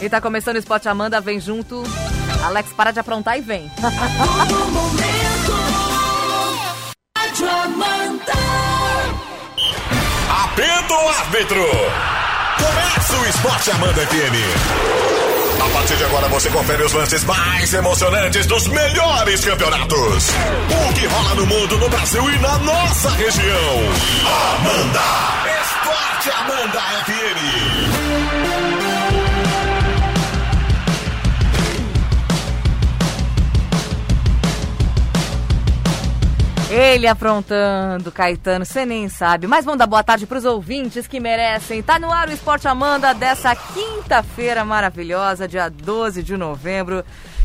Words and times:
E 0.00 0.08
tá 0.08 0.20
começando 0.20 0.56
o 0.56 0.58
Spot 0.58 0.84
Amanda, 0.86 1.20
vem 1.20 1.38
junto. 1.40 1.84
Alex, 2.44 2.72
para 2.72 2.90
de 2.90 2.98
aprontar 2.98 3.38
e 3.38 3.40
vem. 3.40 3.70
Apito 10.28 10.94
o 10.94 11.08
árbitro. 11.08 11.66
Começa 12.58 13.16
o 13.16 13.26
Esporte 13.26 13.70
Amanda 13.70 14.06
FM. 14.06 15.62
A 15.64 15.70
partir 15.72 15.96
de 15.96 16.04
agora 16.04 16.28
você 16.28 16.50
confere 16.50 16.82
os 16.82 16.92
lances 16.92 17.22
mais 17.24 17.72
emocionantes 17.72 18.46
dos 18.46 18.66
melhores 18.66 19.44
campeonatos. 19.44 20.28
O 20.88 20.92
que 20.94 21.06
rola 21.06 21.34
no 21.36 21.46
mundo, 21.46 21.78
no 21.78 21.88
Brasil 21.88 22.28
e 22.28 22.38
na 22.40 22.58
nossa 22.58 23.10
região. 23.10 23.78
Amanda. 24.56 25.51
Esporte 25.92 26.30
Amanda 26.30 26.80
FM. 27.04 27.40
Ele 36.70 37.06
aprontando, 37.06 38.10
Caetano, 38.10 38.64
você 38.64 38.86
nem 38.86 39.06
sabe. 39.10 39.46
Mas 39.46 39.66
vamos 39.66 39.78
dar 39.78 39.86
boa 39.86 40.02
tarde 40.02 40.26
pros 40.26 40.46
ouvintes 40.46 41.06
que 41.06 41.20
merecem. 41.20 41.82
Tá 41.82 41.98
no 41.98 42.10
ar 42.10 42.28
o 42.28 42.32
Esporte 42.32 42.66
Amanda 42.66 43.12
dessa 43.12 43.54
quinta-feira 43.54 44.64
maravilhosa, 44.64 45.46
dia 45.46 45.68
12 45.68 46.22
de 46.22 46.38
novembro. 46.38 47.04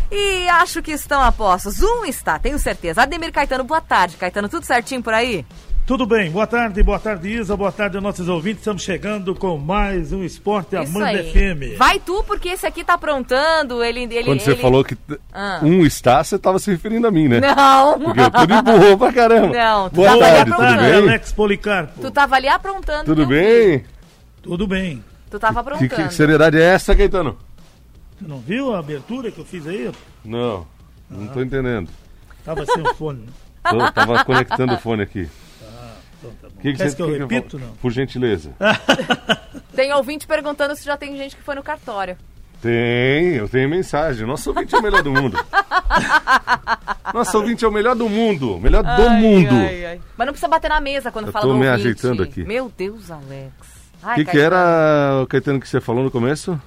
E 0.09 0.47
acho 0.47 0.81
que 0.81 0.91
estão 0.91 1.21
a 1.21 1.33
postos. 1.33 1.81
Um 1.81 2.05
está, 2.05 2.39
tenho 2.39 2.57
certeza. 2.57 3.01
Ademir 3.01 3.33
Caetano, 3.33 3.65
boa 3.65 3.81
tarde. 3.81 4.15
Caetano, 4.15 4.47
tudo 4.47 4.65
certinho 4.65 5.03
por 5.03 5.13
aí? 5.13 5.45
Tudo 5.87 6.05
bem, 6.05 6.29
boa 6.29 6.45
tarde, 6.45 6.83
boa 6.83 6.99
tarde 6.99 7.29
Isa, 7.29 7.55
boa 7.55 7.71
tarde 7.71 7.95
aos 7.95 8.03
nossos 8.03 8.27
ouvintes. 8.27 8.59
Estamos 8.59 8.81
chegando 8.83 9.33
com 9.33 9.57
mais 9.57 10.11
um 10.11 10.21
Esporte 10.21 10.75
Isso 10.75 10.97
Amanda 10.97 11.17
aí. 11.19 11.31
FM. 11.31 11.77
Vai 11.77 11.97
tu, 11.97 12.25
porque 12.25 12.49
esse 12.49 12.65
aqui 12.67 12.83
tá 12.83 12.95
aprontando. 12.95 13.81
Ele, 13.81 14.01
ele, 14.03 14.25
Quando 14.25 14.41
você 14.41 14.51
ele- 14.51 14.61
falou 14.61 14.83
que 14.83 14.97
Ah. 15.31 15.61
um 15.63 15.85
está, 15.85 16.21
você 16.21 16.35
estava 16.35 16.59
se 16.59 16.69
referindo 16.69 17.07
a 17.07 17.11
mim, 17.11 17.29
né? 17.29 17.39
Não. 17.39 17.97
Porque 18.01 18.19
eu 18.19 18.29
tô 18.29 18.45
de 18.45 18.61
boa 18.63 18.97
pra 18.97 19.13
caramba. 19.13 19.55
Não, 19.55 19.89
tu 19.89 19.95
Boa 19.95 20.09
tava 20.09 20.25
ali 20.25 20.33
tarde, 20.35 20.51
tudo 20.51 20.53
aprontando. 20.61 20.81
bem? 20.81 20.93
Alex 21.09 21.31
Policarpo. 21.31 22.01
Tu 22.01 22.11
tava 22.11 22.35
ali 22.35 22.47
aprontando. 22.49 23.05
Tudo 23.05 23.19
meu 23.19 23.27
bem? 23.29 23.79
filho. 23.79 23.85
Tudo 24.43 24.67
bem. 24.67 25.03
Tu 25.31 25.39
tava 25.39 25.53
Que, 25.63 25.69
aprontando. 25.69 26.07
que 26.09 26.13
seriedade 26.13 26.57
é 26.59 26.63
essa, 26.63 26.93
Caetano? 26.93 27.37
Tu 28.19 28.27
não 28.27 28.39
viu 28.39 28.75
a 28.75 28.79
abertura 28.79 29.31
que 29.31 29.39
eu 29.39 29.45
fiz 29.45 29.65
aí? 29.65 29.89
Não, 30.25 30.67
não 31.09 31.27
tô 31.27 31.41
entendendo. 31.41 31.89
Tava 32.43 32.65
sem 32.65 32.81
o 32.81 32.93
fone. 32.93 33.21
né? 33.21 33.27
Tô, 33.69 33.91
tava 33.93 34.25
conectando 34.25 34.73
o 34.73 34.77
fone 34.77 35.03
aqui. 35.03 35.29
Então 36.19 36.31
tá. 36.41 36.47
Que 36.61 36.71
que 36.71 36.77
Quer 36.77 36.89
você- 36.89 36.95
que 36.95 37.01
eu 37.01 37.11
que 37.11 37.17
repito, 37.19 37.59
não? 37.59 37.73
Por 37.75 37.91
gentileza. 37.91 38.51
Tem 39.75 39.93
ouvinte 39.93 40.25
perguntando 40.25 40.75
se 40.75 40.83
já 40.83 40.97
tem 40.97 41.15
gente 41.15 41.35
que 41.35 41.43
foi 41.43 41.53
no 41.55 41.61
cartório. 41.61 42.17
Tem, 42.61 43.35
eu 43.35 43.47
tenho 43.47 43.69
mensagem. 43.69 44.25
Nosso 44.25 44.49
ouvinte 44.49 44.73
é 44.73 44.79
o 44.79 44.81
melhor 44.81 45.03
do 45.03 45.11
mundo. 45.11 45.37
Nosso 47.13 47.37
ouvinte 47.37 47.63
é 47.63 47.67
o 47.67 47.71
melhor 47.71 47.95
do 47.95 48.09
mundo. 48.09 48.59
Melhor 48.59 48.83
do 48.83 48.89
Ai, 48.89 49.21
mundo. 49.21 49.53
ai, 49.53 49.85
ai. 49.85 50.01
Mas 50.17 50.25
não 50.25 50.33
precisa 50.33 50.47
bater 50.47 50.69
na 50.69 50.81
mesa 50.81 51.11
quando 51.11 51.27
Eu 51.27 51.31
fala 51.31 51.45
tô 51.45 51.51
do 51.53 51.57
me 51.59 51.67
ouvinte. 51.67 51.81
ajeitando 51.81 52.23
aqui. 52.23 52.43
Meu 52.43 52.71
Deus, 52.75 53.11
Alex. 53.11 53.53
O 54.03 54.15
que, 54.15 54.25
que 54.25 54.39
era, 54.39 55.25
Caetano, 55.29 55.59
que 55.59 55.67
você 55.67 55.79
falou 55.79 56.03
no 56.03 56.09
começo? 56.11 56.59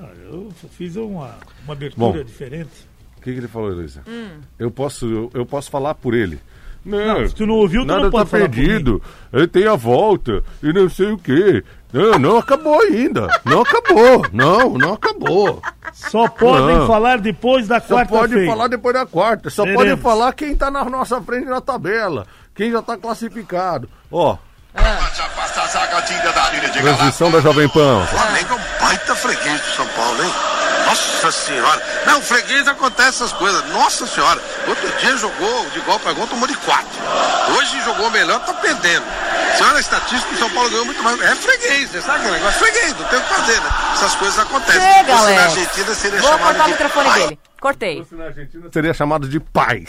Ah, 0.00 0.08
eu 0.30 0.52
fiz 0.70 0.94
uma, 0.96 1.36
uma 1.64 1.72
abertura 1.72 2.18
Bom. 2.18 2.24
diferente. 2.24 2.86
O 3.18 3.20
que, 3.22 3.32
que 3.32 3.38
ele 3.38 3.48
falou, 3.48 3.70
Luísa? 3.70 4.02
Hum. 4.06 4.38
Eu, 4.58 4.70
posso, 4.70 5.06
eu, 5.06 5.30
eu 5.34 5.44
posso 5.46 5.70
falar 5.70 5.94
por 5.94 6.14
ele. 6.14 6.38
Não, 6.86 7.20
Não, 7.20 7.28
se 7.28 7.34
tu 7.34 7.44
não 7.46 7.54
ouviu, 7.56 7.82
tu 7.82 7.88
nada 7.88 8.02
não 8.04 8.10
tá 8.10 8.18
pode 8.18 8.30
falar 8.30 8.44
por 8.44 8.54
perdido. 8.54 9.02
Ele 9.32 9.46
tem 9.48 9.66
a 9.66 9.74
volta 9.74 10.42
e 10.62 10.72
não 10.72 10.88
sei 10.88 11.10
o 11.12 11.18
quê. 11.18 11.64
Não, 11.92 12.18
não 12.18 12.38
acabou 12.38 12.80
ainda. 12.80 13.26
Não 13.44 13.62
acabou. 13.62 14.24
Não, 14.32 14.70
não 14.78 14.92
acabou. 14.94 15.60
Só 15.92 16.28
podem 16.28 16.76
Não. 16.76 16.86
falar 16.86 17.18
depois 17.18 17.66
da 17.66 17.80
Só 17.80 17.96
pode 17.96 18.08
quarta-feira. 18.10 18.46
falar 18.50 18.68
depois 18.68 18.94
da 18.94 19.06
quarta. 19.06 19.50
Só 19.50 19.64
Veremos. 19.64 19.84
pode 19.88 20.00
falar 20.02 20.32
quem 20.34 20.54
tá 20.54 20.70
na 20.70 20.84
nossa 20.84 21.20
frente 21.20 21.46
na 21.46 21.60
tabela. 21.60 22.26
Quem 22.54 22.70
já 22.70 22.80
tá 22.82 22.96
classificado. 22.96 23.88
Ó, 24.10 24.36
Já 24.74 25.28
passa 25.30 25.62
a 25.62 25.66
zagadinha 25.66 26.22
da 27.32 27.40
Jovem 27.40 27.68
Pan. 27.68 28.04
Flamengo 28.06 28.52
é 28.52 28.54
um 28.56 28.80
baita 28.86 29.14
freguês 29.16 29.60
do 29.60 29.66
São 29.68 29.86
Paulo, 29.88 30.22
hein? 30.22 30.30
Nossa 30.86 31.30
senhora. 31.32 31.82
Não, 32.06 32.22
freguês 32.22 32.66
acontece 32.68 33.08
essas 33.22 33.32
coisas. 33.32 33.64
Nossa 33.70 34.06
senhora. 34.06 34.40
Outro 34.68 34.88
dia 34.98 35.16
jogou 35.16 35.66
de 35.70 35.78
igual 35.78 35.98
para 35.98 36.12
igual, 36.12 36.26
tomou 36.28 36.46
de 36.46 36.54
quatro. 36.58 36.86
Hoje 37.56 37.82
jogou 37.84 38.10
melhor, 38.10 38.38
tá 38.44 38.54
perdendo. 38.54 39.04
Você 39.56 39.64
olha 39.64 39.76
a 39.76 39.80
estatística, 39.80 40.34
o 40.34 40.38
São 40.38 40.50
Paulo 40.50 40.68
ganhou 40.70 40.84
muito 40.84 41.02
mais. 41.02 41.20
É 41.20 41.34
freguês, 41.34 41.90
você 41.90 42.00
sabe 42.02 42.20
que 42.20 42.26
é 42.26 42.30
um 42.30 42.34
negócio 42.34 42.58
freguês, 42.60 42.94
não 42.98 43.06
tem 43.08 43.18
o 43.18 43.22
que 43.22 43.34
fazer, 43.34 43.60
né? 43.60 43.70
Essas 43.94 44.14
coisas 44.14 44.38
acontecem. 44.38 44.80
Chega, 44.80 45.04
Se 45.04 45.18
fosse 45.18 45.34
na. 45.34 45.42
Argentina 45.42 45.94
seria 45.94 46.20
Vou 46.20 46.30
chamado 46.30 46.44
cortar 46.46 46.62
o 46.62 46.64
de 46.66 46.70
microfone 46.72 47.08
pai. 47.08 47.20
dele. 47.20 47.38
Cortei. 47.60 48.06
Na 48.12 48.24
Argentina 48.26 48.68
seria 48.72 48.94
chamado 48.94 49.28
de 49.28 49.40
pai. 49.40 49.84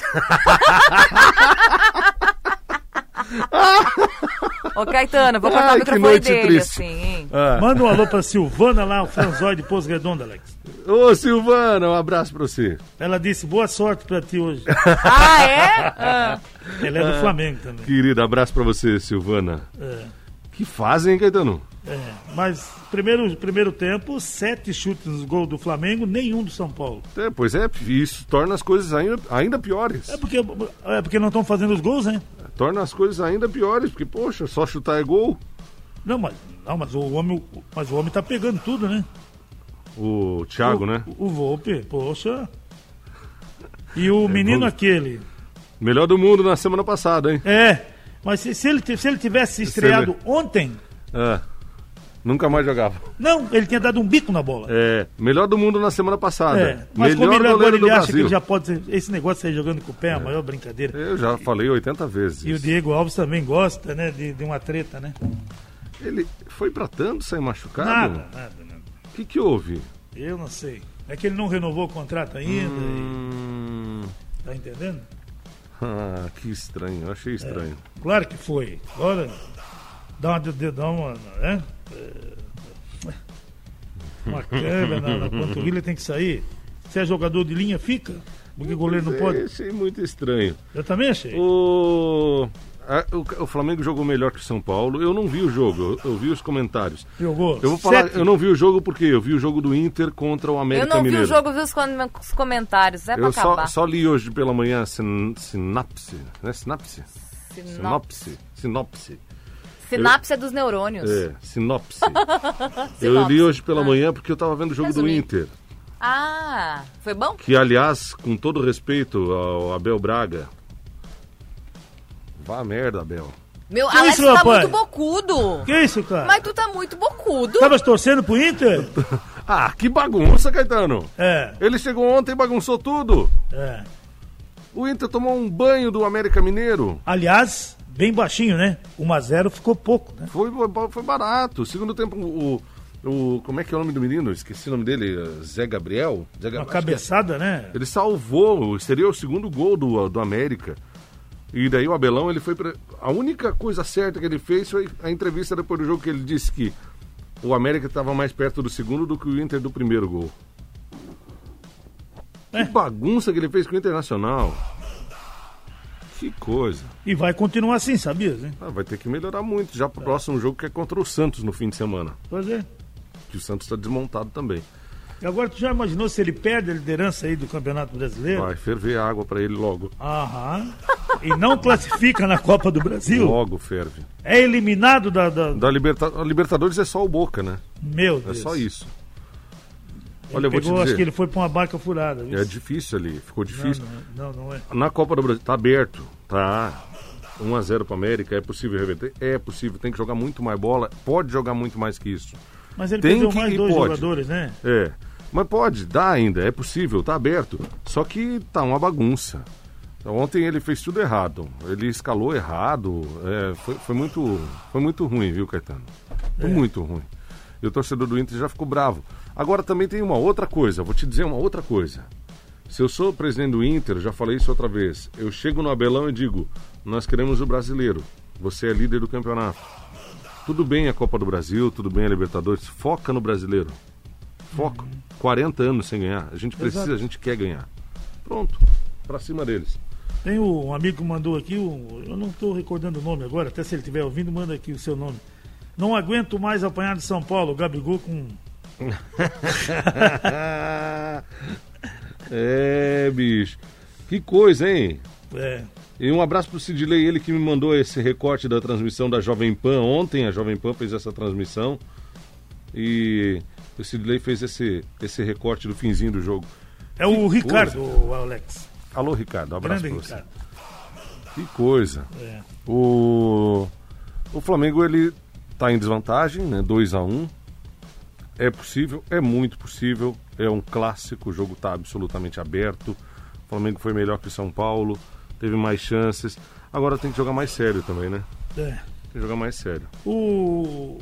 Ô, 4.75 4.85
Caetano, 4.85 5.39
vou 5.39 5.49
cortar 5.51 5.69
Ai, 5.69 5.75
o 5.75 5.79
microfone 5.79 6.19
dele, 6.19 6.41
triste. 6.47 6.71
assim, 6.81 7.03
hein? 7.03 7.29
Ah. 7.33 7.57
Manda 7.59 7.83
um 7.83 7.87
alô 7.87 8.05
pra 8.07 8.21
Silvana 8.21 8.85
lá, 8.85 9.03
o 9.03 9.07
Franzói 9.07 9.55
de 9.55 9.63
Pouso 9.63 9.89
Redondo, 9.89 10.23
Alex. 10.23 10.56
Ô, 10.87 11.13
Silvana, 11.13 11.89
um 11.89 11.93
abraço 11.93 12.33
pra 12.33 12.47
você. 12.47 12.77
Ela 12.97 13.19
disse 13.19 13.45
boa 13.45 13.67
sorte 13.67 14.05
pra 14.05 14.21
ti 14.21 14.39
hoje. 14.39 14.63
Ah, 15.03 15.43
é? 15.43 15.93
Ah. 15.97 16.39
Ela 16.81 16.99
é 16.99 17.11
do 17.13 17.19
Flamengo 17.19 17.59
também. 17.61 17.85
Querida, 17.85 18.23
abraço 18.23 18.53
pra 18.53 18.63
você, 18.63 18.99
Silvana. 18.99 19.61
É, 19.79 20.05
Que 20.51 20.63
fazem, 20.63 21.13
hein, 21.13 21.19
Caetano? 21.19 21.61
é. 21.85 21.97
Mas 22.35 22.69
primeiro, 22.89 23.35
primeiro 23.35 23.71
tempo, 23.71 24.19
sete 24.19 24.73
chutes 24.73 25.05
nos 25.05 25.23
gols 25.25 25.47
do 25.49 25.57
Flamengo, 25.57 26.05
nenhum 26.05 26.41
do 26.43 26.51
São 26.51 26.69
Paulo. 26.69 27.01
É, 27.17 27.29
pois 27.29 27.53
é, 27.53 27.69
isso 27.85 28.25
torna 28.29 28.55
as 28.55 28.61
coisas 28.61 28.93
ainda, 28.93 29.17
ainda 29.29 29.59
piores. 29.59 30.07
É 30.09 30.15
porque, 30.17 30.37
é 30.85 31.01
porque 31.01 31.19
não 31.19 31.27
estão 31.27 31.43
fazendo 31.43 31.73
os 31.73 31.81
gols, 31.81 32.05
né? 32.05 32.21
Torna 32.55 32.81
as 32.81 32.93
coisas 32.93 33.19
ainda 33.19 33.47
piores, 33.49 33.89
porque, 33.91 34.05
poxa, 34.05 34.47
só 34.47 34.65
chutar 34.65 34.99
é 34.99 35.03
gol. 35.03 35.37
Não, 36.05 36.17
mas, 36.17 36.33
não, 36.65 36.77
mas 36.77 36.95
o 36.95 36.99
homem, 37.13 37.43
mas 37.75 37.91
o 37.91 37.95
homem 37.95 38.11
tá 38.11 38.23
pegando 38.23 38.59
tudo, 38.63 38.87
né? 38.87 39.03
O 39.97 40.45
Thiago, 40.47 40.83
o, 40.83 40.87
né? 40.87 41.03
O 41.17 41.27
Volpe, 41.29 41.83
poxa. 41.89 42.47
E 43.95 44.11
o 44.11 44.27
menino 44.27 44.59
Volpe. 44.59 44.75
aquele. 44.75 45.19
Melhor 45.79 46.05
do 46.07 46.17
mundo 46.17 46.43
na 46.43 46.55
semana 46.55 46.83
passada, 46.83 47.31
hein? 47.33 47.41
É, 47.45 47.79
mas 48.23 48.39
se, 48.39 48.53
se 48.53 48.67
ele, 48.69 48.81
se 48.97 49.07
ele 49.07 49.17
tivesse 49.17 49.63
estreado 49.63 50.15
ontem, 50.25 50.71
É. 51.13 51.39
Nunca 52.23 52.49
mais 52.49 52.65
jogava. 52.65 52.95
não, 53.17 53.47
ele 53.53 53.65
tinha 53.65 53.79
dado 53.79 54.01
um 54.01 54.05
bico 54.07 54.33
na 54.33 54.43
bola. 54.43 54.67
É. 54.69 55.07
Melhor 55.17 55.47
do 55.47 55.57
mundo 55.57 55.79
na 55.79 55.89
semana 55.89 56.17
passada. 56.17 56.59
É, 56.59 56.87
mas 56.93 57.15
Melhor 57.15 57.29
como 57.31 57.39
ele 57.41 57.47
agora 57.53 57.75
ele 57.77 57.89
acha 57.89 57.99
que 58.07 58.11
Brasil. 58.11 58.19
ele 58.19 58.29
já 58.29 58.41
pode 58.41 58.65
ser, 58.65 58.81
esse 58.89 59.09
negócio 59.11 59.35
de 59.37 59.41
sair 59.43 59.53
jogando 59.53 59.81
com 59.81 59.91
o 59.93 59.95
pé 59.95 60.09
é 60.09 60.13
a 60.15 60.19
maior 60.19 60.41
brincadeira. 60.41 60.97
Eu 60.99 61.17
já 61.17 61.37
falei 61.37 61.69
80 61.69 62.05
vezes. 62.07 62.43
E 62.43 62.51
o. 62.51 62.59
Diego 62.59 62.91
Alves 62.91 63.13
também 63.15 63.45
gosta, 63.45 63.95
né, 63.95 64.11
de, 64.11 64.33
de 64.33 64.43
uma 64.43 64.59
treta, 64.59 64.99
né? 64.99 65.13
Ele 66.01 66.27
foi 66.47 66.69
pra 66.69 66.85
tanto 66.87 67.23
sair 67.23 67.39
machucado? 67.39 68.17
Nada, 68.17 68.27
nada, 68.33 68.51
nada. 68.67 68.76
O 69.17 69.19
que 69.19 69.25
que 69.25 69.39
houve? 69.39 69.81
Eu 70.15 70.37
não 70.37 70.47
sei. 70.47 70.79
É 71.09 71.15
que 71.17 71.25
ele 71.25 71.35
não 71.35 71.47
renovou 71.47 71.85
o 71.85 71.87
contrato 71.87 72.37
ainda, 72.37 72.69
Hum... 72.69 74.03
e, 74.03 74.43
tá 74.43 74.55
entendendo? 74.55 75.01
Ah, 75.81 76.29
que 76.35 76.51
estranho. 76.51 77.01
Eu 77.07 77.11
achei 77.13 77.33
estranho. 77.33 77.75
Claro 77.99 78.27
que 78.27 78.37
foi. 78.37 78.79
Agora, 78.93 79.27
dá 80.19 80.29
uma, 80.33 80.39
de- 80.39 80.71
dá 80.71 80.87
uma, 80.91 81.13
né? 81.39 81.63
É, 81.93 83.11
Uma 84.23 84.43
câmera 84.43 85.01
na, 85.01 85.17
na 85.17 85.29
panturrilha 85.31 85.81
tem 85.81 85.95
que 85.95 86.01
sair. 86.03 86.43
Se 86.91 86.99
é 86.99 87.05
jogador 87.05 87.43
de 87.43 87.55
linha, 87.55 87.79
fica. 87.79 88.13
Porque 88.55 88.73
o 88.75 88.77
goleiro 88.77 89.07
não 89.07 89.13
é, 89.15 89.17
pode. 89.17 89.41
Achei 89.41 89.71
muito 89.71 89.99
estranho. 89.99 90.55
Eu 90.75 90.83
também 90.83 91.09
achei. 91.09 91.33
O... 91.35 92.47
a- 92.87 93.05
o... 93.15 93.43
o 93.43 93.47
Flamengo 93.47 93.83
jogou 93.83 94.03
melhor 94.05 94.31
que 94.31 94.39
o 94.39 94.43
São 94.43 94.61
Paulo. 94.61 95.01
Eu 95.01 95.13
não 95.13 95.27
vi 95.27 95.41
o 95.41 95.49
jogo, 95.49 95.97
eu, 96.03 96.11
eu 96.11 96.17
vi 96.17 96.29
os 96.29 96.41
comentários. 96.41 97.05
Jogou. 97.19 97.59
Eu 97.61 97.69
vou 97.71 97.77
falar, 97.77 98.03
sete. 98.03 98.17
eu 98.17 98.25
não 98.25 98.37
vi 98.37 98.47
o 98.47 98.55
jogo 98.55 98.81
porque 98.81 99.05
eu 99.05 99.19
vi 99.21 99.33
o 99.33 99.39
jogo 99.39 99.61
do 99.61 99.75
Inter 99.75 100.11
contra 100.11 100.51
o 100.51 100.55
Eu 100.55 100.59
América 100.59 100.87
não 100.87 100.97
vi 100.97 101.09
Mineiro. 101.09 101.25
o 101.25 101.27
jogo, 101.27 101.51
vi 101.51 101.59
os, 101.59 101.73
com- 101.73 102.09
os 102.19 102.31
comentários. 102.31 103.07
É 103.09 103.15
pra 103.15 103.25
Eu 103.27 103.31
só, 103.33 103.41
acabar. 103.53 103.67
só 103.67 103.85
li 103.85 104.07
hoje 104.07 104.31
pela 104.31 104.53
manhã 104.53 104.85
sin, 104.85 105.33
sinapse, 105.37 106.15
né? 106.41 106.53
Sinapse? 106.53 107.03
Sinop- 107.53 108.11
Sinopse. 108.11 108.37
Sinopse. 108.55 109.19
Sinapse 109.89 110.33
é 110.33 110.37
dos 110.37 110.51
neurônios. 110.51 111.09
É, 111.09 111.33
sinopse. 111.41 112.01
eu 113.01 113.25
li 113.27 113.41
hoje 113.41 113.61
pela 113.61 113.83
manhã 113.83 114.11
porque 114.13 114.31
eu 114.31 114.35
tava 114.37 114.55
vendo 114.55 114.71
o 114.71 114.73
jogo 114.73 114.89
do 114.89 114.95
Resumindo. 114.95 115.17
Inter. 115.19 115.47
Ah, 115.99 116.83
foi 117.01 117.13
bom? 117.13 117.33
Que, 117.35 117.55
aliás, 117.55 118.13
com 118.13 118.37
todo 118.37 118.61
respeito 118.63 119.31
ao 119.31 119.73
Abel 119.73 119.97
Braga. 119.97 120.47
Vá 122.47 122.63
merda, 122.63 123.01
Abel. 123.01 123.27
Meu, 123.69 123.89
Que 123.89 123.97
Alex 123.97 124.13
isso, 124.13 124.23
tá 124.23 124.33
rapaz? 124.35 124.59
muito 124.61 124.71
bocudo. 124.71 125.63
Que 125.65 125.83
isso, 125.83 126.01
cara? 126.03 126.25
Mas 126.25 126.41
tu 126.41 126.53
tá 126.53 126.69
muito 126.69 126.95
bocudo. 126.95 127.59
Tava 127.59 127.77
torcendo 127.79 128.23
pro 128.23 128.37
Inter? 128.41 128.87
Ah, 129.49 129.71
que 129.77 129.87
bagunça, 129.87 130.51
Caetano. 130.51 131.05
É, 131.17 131.53
Ele 131.61 131.79
chegou 131.79 132.03
ontem 132.05 132.33
e 132.33 132.35
bagunçou 132.35 132.77
tudo. 132.77 133.29
é. 133.53 133.81
O 134.75 134.85
Inter 134.85 135.07
tomou 135.07 135.33
um 135.35 135.49
banho 135.49 135.89
do 135.89 136.03
América 136.03 136.41
Mineiro. 136.41 136.99
Aliás, 137.05 137.77
bem 137.87 138.11
baixinho, 138.11 138.57
né? 138.57 138.77
1x0 138.99 139.49
ficou 139.49 139.73
pouco, 139.73 140.13
né? 140.19 140.27
Foi, 140.27 140.51
foi 140.91 141.01
barato. 141.01 141.65
Segundo 141.65 141.93
tempo, 141.95 142.17
o, 142.17 142.61
o. 143.05 143.41
Como 143.41 143.61
é 143.61 143.63
que 143.63 143.73
é 143.73 143.77
o 143.77 143.79
nome 143.79 143.93
do 143.93 144.01
menino? 144.01 144.31
Esqueci 144.33 144.67
o 144.67 144.71
nome 144.73 144.83
dele. 144.83 145.15
Zé 145.45 145.65
Gabriel? 145.65 146.27
Zé 146.41 146.49
Uma 146.49 146.61
é. 146.63 146.65
cabeçada, 146.65 147.37
né? 147.37 147.69
Ele 147.73 147.85
salvou, 147.85 148.77
seria 148.79 149.07
o 149.07 149.13
segundo 149.13 149.49
gol 149.49 149.77
do, 149.77 150.09
do 150.09 150.19
América. 150.19 150.75
E 151.53 151.69
daí 151.69 151.87
o 151.87 151.93
Abelão, 151.93 152.29
ele 152.29 152.39
foi 152.39 152.55
pra... 152.55 152.73
A 153.01 153.09
única 153.09 153.53
coisa 153.53 153.83
certa 153.83 154.19
que 154.19 154.25
ele 154.25 154.39
fez 154.39 154.69
foi 154.69 154.89
a 155.01 155.09
entrevista 155.09 155.55
depois 155.55 155.79
do 155.79 155.85
jogo 155.85 156.03
que 156.03 156.09
ele 156.09 156.23
disse 156.23 156.51
que 156.51 156.73
o 157.41 157.53
América 157.53 157.87
estava 157.87 158.13
mais 158.13 158.31
perto 158.31 158.61
do 158.61 158.69
segundo 158.69 159.05
do 159.05 159.17
que 159.17 159.27
o 159.27 159.41
Inter 159.41 159.59
do 159.59 159.69
primeiro 159.69 160.09
gol. 160.09 160.31
É. 162.51 162.65
Que 162.65 162.71
bagunça 162.71 163.31
que 163.31 163.39
ele 163.39 163.49
fez 163.49 163.65
com 163.65 163.75
o 163.75 163.77
Internacional. 163.77 164.55
Que 166.19 166.31
coisa. 166.31 166.83
E 167.05 167.13
vai 167.13 167.33
continuar 167.33 167.75
assim, 167.75 167.95
sabia? 167.95 168.33
Né? 168.33 168.51
Ah, 168.59 168.69
vai 168.69 168.83
ter 168.83 168.97
que 168.97 169.07
melhorar 169.07 169.43
muito 169.43 169.77
já 169.77 169.87
pro 169.87 170.03
próximo 170.03 170.39
jogo 170.39 170.57
que 170.57 170.65
é 170.65 170.69
contra 170.69 170.99
o 170.99 171.05
Santos 171.05 171.43
no 171.43 171.53
fim 171.53 171.69
de 171.69 171.75
semana. 171.75 172.13
Pois 172.29 172.49
é. 172.49 172.65
Que 173.29 173.37
o 173.37 173.39
Santos 173.39 173.67
está 173.67 173.75
desmontado 173.75 174.29
também. 174.31 174.61
E 175.21 175.25
agora, 175.25 175.49
tu 175.49 175.59
já 175.59 175.71
imaginou 175.71 176.09
se 176.09 176.21
ele 176.21 176.31
perde 176.31 176.71
a 176.71 176.73
liderança 176.73 177.27
aí 177.27 177.35
do 177.35 177.47
Campeonato 177.47 177.95
Brasileiro? 177.95 178.41
Vai 178.41 178.55
ferver 178.55 178.99
água 178.99 179.25
para 179.25 179.41
ele 179.41 179.53
logo. 179.55 179.91
Aham. 179.99 180.73
E 181.21 181.29
não 181.35 181.57
classifica 181.57 182.27
na 182.27 182.37
Copa 182.37 182.71
do 182.71 182.79
Brasil? 182.79 183.25
Logo 183.25 183.57
ferve. 183.57 184.01
É 184.23 184.39
eliminado 184.39 185.09
da. 185.09 185.29
da... 185.29 185.53
Da 185.53 185.69
Liberta... 185.71 186.11
Libertadores 186.23 186.77
é 186.77 186.85
só 186.85 187.03
o 187.03 187.07
Boca, 187.07 187.41
né? 187.41 187.57
Meu 187.81 188.17
É 188.17 188.21
Deus. 188.21 188.39
só 188.39 188.55
isso. 188.55 188.85
Ele 190.29 190.35
Olha, 190.37 190.47
eu 190.47 190.51
vou 190.51 190.59
te 190.59 190.63
pegou, 190.65 190.77
acho 190.77 190.85
dizer. 190.85 190.95
que 190.97 191.01
ele 191.03 191.11
foi 191.11 191.27
pra 191.27 191.39
uma 191.41 191.49
barca 191.49 191.77
furada. 191.79 192.23
viu? 192.23 192.37
É 192.37 192.43
difícil 192.43 192.97
ali, 192.99 193.19
ficou 193.25 193.43
difícil. 193.45 193.83
não, 194.15 194.31
não, 194.33 194.43
não 194.47 194.53
é. 194.53 194.59
Na 194.73 194.89
Copa 194.89 195.15
do 195.15 195.21
Brasil, 195.23 195.41
tá 195.43 195.53
aberto, 195.53 196.03
tá. 196.27 196.83
1x0 197.41 197.85
para 197.85 197.95
América, 197.95 198.35
é 198.35 198.41
possível 198.41 198.77
reverter? 198.79 199.13
É 199.21 199.37
possível, 199.37 199.77
tem 199.79 199.91
que 199.91 199.97
jogar 199.97 200.15
muito 200.15 200.41
mais 200.43 200.59
bola, 200.59 200.89
pode 201.05 201.31
jogar 201.31 201.53
muito 201.53 201.77
mais 201.79 201.97
que 201.99 202.09
isso. 202.09 202.35
Mas 202.75 202.91
ele 202.91 203.01
Tem 203.01 203.11
perdeu 203.11 203.29
que 203.29 203.35
mais 203.35 203.55
dois 203.55 203.73
pode. 203.73 203.83
jogadores, 203.95 204.27
né? 204.27 204.51
É, 204.63 204.91
mas 205.31 205.47
pode, 205.47 205.85
dá 205.85 206.09
ainda, 206.09 206.43
é 206.43 206.51
possível, 206.51 207.01
tá 207.03 207.15
aberto. 207.15 207.59
Só 207.85 208.03
que 208.03 208.39
tá 208.51 208.63
uma 208.63 208.79
bagunça. 208.79 209.45
Ontem 210.09 210.45
ele 210.45 210.61
fez 210.61 210.81
tudo 210.81 211.01
errado, 211.01 211.49
ele 211.65 211.87
escalou 211.87 212.33
errado, 212.33 213.05
é, 213.25 213.55
foi, 213.55 213.75
foi 213.75 213.93
muito, 213.93 214.39
foi 214.71 214.79
muito 214.79 215.05
ruim, 215.05 215.33
viu, 215.33 215.45
Caetano? 215.45 215.81
Foi 216.39 216.49
muito 216.49 216.81
ruim. 216.81 217.01
E 217.61 217.67
o 217.67 217.71
torcedor 217.71 218.07
do 218.07 218.17
Inter 218.17 218.37
já 218.37 218.47
ficou 218.47 218.65
bravo. 218.65 219.03
Agora 219.35 219.61
também 219.61 219.87
tem 219.87 220.01
uma 220.01 220.15
outra 220.15 220.47
coisa, 220.47 220.81
vou 220.81 220.93
te 220.93 221.05
dizer 221.05 221.25
uma 221.25 221.35
outra 221.35 221.61
coisa. 221.61 222.05
Se 222.69 222.81
eu 222.81 222.87
sou 222.87 223.11
presidente 223.11 223.51
do 223.51 223.63
Inter, 223.63 223.99
já 223.99 224.13
falei 224.13 224.37
isso 224.37 224.49
outra 224.49 224.67
vez, 224.67 225.09
eu 225.17 225.29
chego 225.29 225.61
no 225.61 225.69
Abelão 225.69 226.07
e 226.07 226.13
digo: 226.13 226.47
nós 226.85 227.05
queremos 227.05 227.41
o 227.41 227.45
brasileiro, 227.45 228.01
você 228.39 228.67
é 228.69 228.73
líder 228.73 229.01
do 229.01 229.07
campeonato. 229.09 229.59
Tudo 230.45 230.63
bem 230.63 230.87
a 230.87 230.93
Copa 230.93 231.19
do 231.19 231.25
Brasil, 231.25 231.69
tudo 231.69 231.89
bem 231.89 232.05
a 232.05 232.09
Libertadores, 232.09 232.65
foca 232.65 233.11
no 233.11 233.19
brasileiro. 233.19 233.67
Foca. 234.55 234.85
40 235.19 235.63
anos 235.63 235.87
sem 235.87 235.99
ganhar, 235.99 236.29
a 236.31 236.37
gente 236.37 236.55
precisa, 236.55 236.83
Exato. 236.83 236.95
a 236.95 236.97
gente 236.97 237.19
quer 237.19 237.35
ganhar. 237.35 237.67
Pronto, 238.23 238.57
pra 239.05 239.19
cima 239.19 239.43
deles. 239.43 239.77
Tem 240.23 240.39
um 240.39 240.73
amigo 240.73 240.97
que 240.97 241.03
mandou 241.03 241.37
aqui, 241.37 241.57
um- 241.57 242.03
eu 242.05 242.17
não 242.17 242.27
estou 242.27 242.53
recordando 242.53 242.99
o 242.99 243.01
nome 243.01 243.23
agora, 243.23 243.49
até 243.49 243.63
se 243.63 243.75
ele 243.75 243.81
estiver 243.81 244.03
ouvindo, 244.03 244.31
manda 244.31 244.53
aqui 244.53 244.71
o 244.71 244.79
seu 244.79 244.95
nome. 244.95 245.17
Não 245.77 245.95
aguento 245.95 246.39
mais 246.39 246.63
apanhar 246.63 246.95
de 246.95 247.03
São 247.03 247.21
Paulo, 247.21 247.55
Gabigol 247.55 247.99
com. 247.99 248.25
é, 252.31 253.11
bicho. 253.13 253.57
Que 254.09 254.19
coisa, 254.21 254.69
hein? 254.69 254.99
É, 255.35 255.63
E 255.99 256.11
um 256.11 256.21
abraço 256.21 256.49
pro 256.49 256.59
Sidley, 256.59 257.05
ele 257.05 257.19
que 257.19 257.31
me 257.31 257.39
mandou 257.39 257.75
esse 257.75 258.01
recorte 258.01 258.47
da 258.47 258.59
transmissão 258.61 259.09
da 259.09 259.19
Jovem 259.21 259.53
Pan. 259.53 259.81
Ontem 259.81 260.25
a 260.25 260.31
Jovem 260.31 260.55
Pan 260.57 260.73
fez 260.73 260.93
essa 260.93 261.11
transmissão. 261.11 261.77
E 262.73 263.41
o 263.77 263.83
Sidley 263.83 264.19
fez 264.19 264.41
esse, 264.43 264.83
esse 265.01 265.23
recorte 265.23 265.67
do 265.67 265.75
finzinho 265.75 266.11
do 266.11 266.21
jogo. 266.21 266.45
é 266.99 267.05
o 267.07 267.29
Que 267.29 267.35
Ricardo, 267.37 267.81
o 267.81 268.13
Alex. 268.13 268.67
Alô, 268.97 269.13
Ricardo, 269.13 269.53
um 269.53 269.57
abraço 269.57 269.83
Grande 269.83 269.99
pra 269.99 270.07
você. 270.07 270.15
Ricardo. 270.15 271.35
Que 271.35 271.45
coisa. 271.55 272.03
É. 272.19 272.41
O, 272.67 273.67
o 274.33 274.41
Flamengo, 274.41 274.83
ele 274.83 275.13
tá 275.55 275.71
em 275.71 275.77
desvantagem, 275.77 276.43
né? 276.43 276.63
2 276.63 276.95
a 276.95 277.03
1 277.03 277.27
É 278.39 278.49
possível, 278.49 279.03
é 279.11 279.21
muito 279.21 279.55
possível. 279.55 280.17
É 280.35 280.49
um 280.49 280.59
clássico, 280.59 281.29
o 281.29 281.31
jogo 281.31 281.55
tá 281.55 281.73
absolutamente 281.73 282.39
aberto. 282.39 282.97
O 283.45 283.49
Flamengo 283.49 283.79
foi 283.79 283.93
melhor 283.93 284.17
que 284.17 284.29
o 284.29 284.31
São 284.31 284.49
Paulo, 284.49 284.97
teve 285.39 285.55
mais 285.55 285.79
chances. 285.79 286.35
Agora 286.73 286.97
tem 286.97 287.11
que 287.11 287.17
jogar 287.17 287.33
mais 287.33 287.51
sério 287.51 287.83
também, 287.83 288.09
né? 288.09 288.23
É. 288.57 288.63
Tem 288.63 289.11
que 289.13 289.19
jogar 289.19 289.35
mais 289.35 289.57
sério. 289.57 289.87
O, 290.03 290.97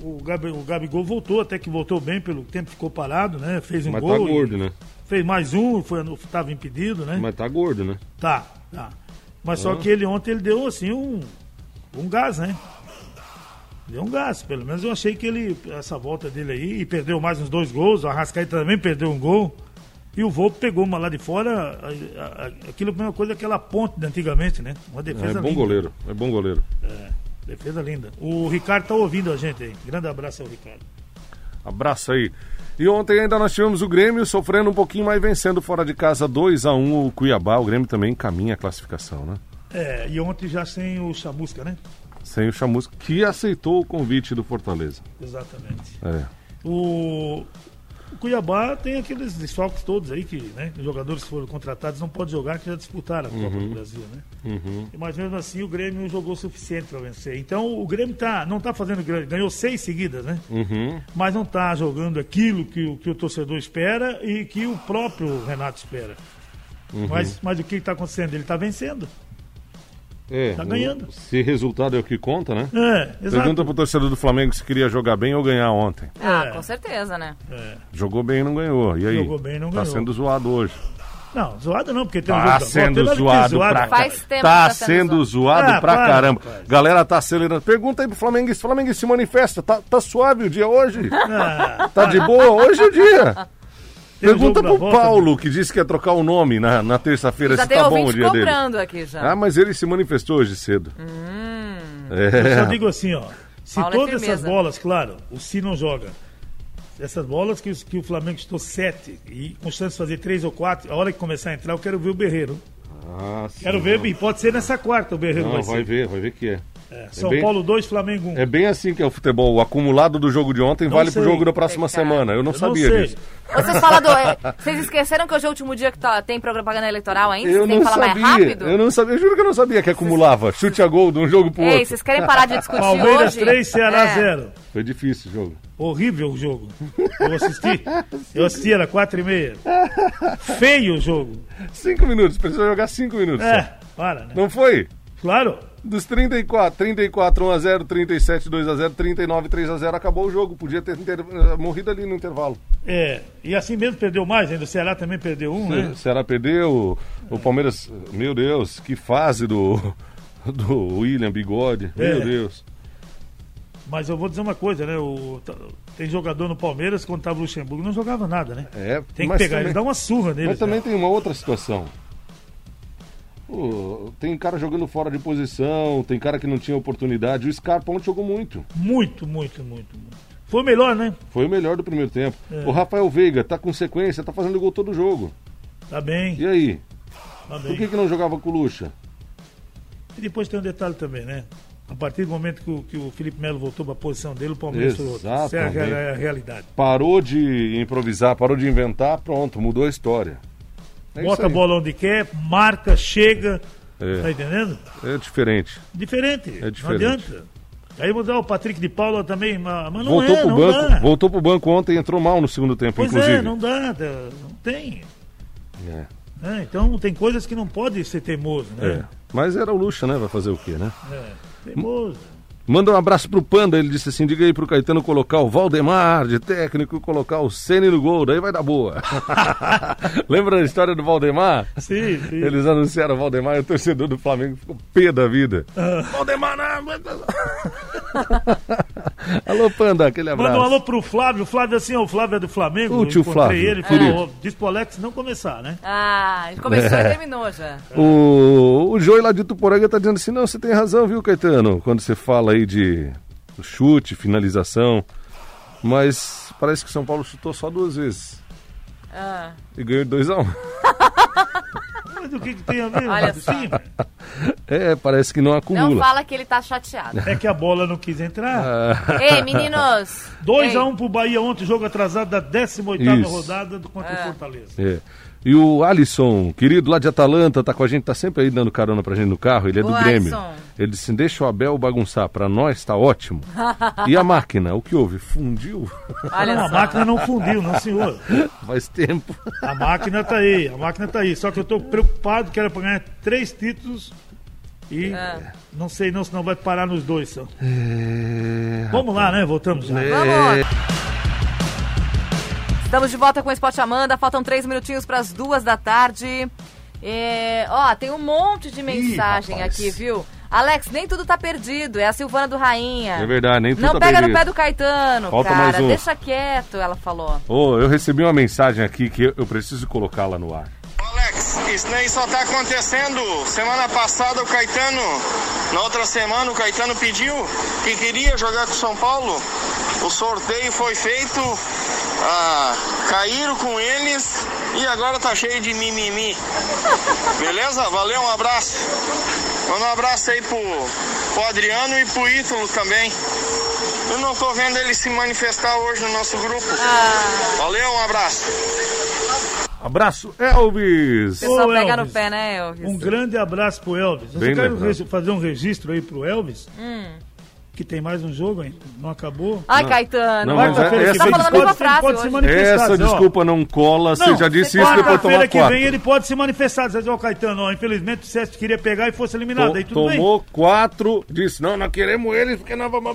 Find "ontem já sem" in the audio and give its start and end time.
40.20-41.00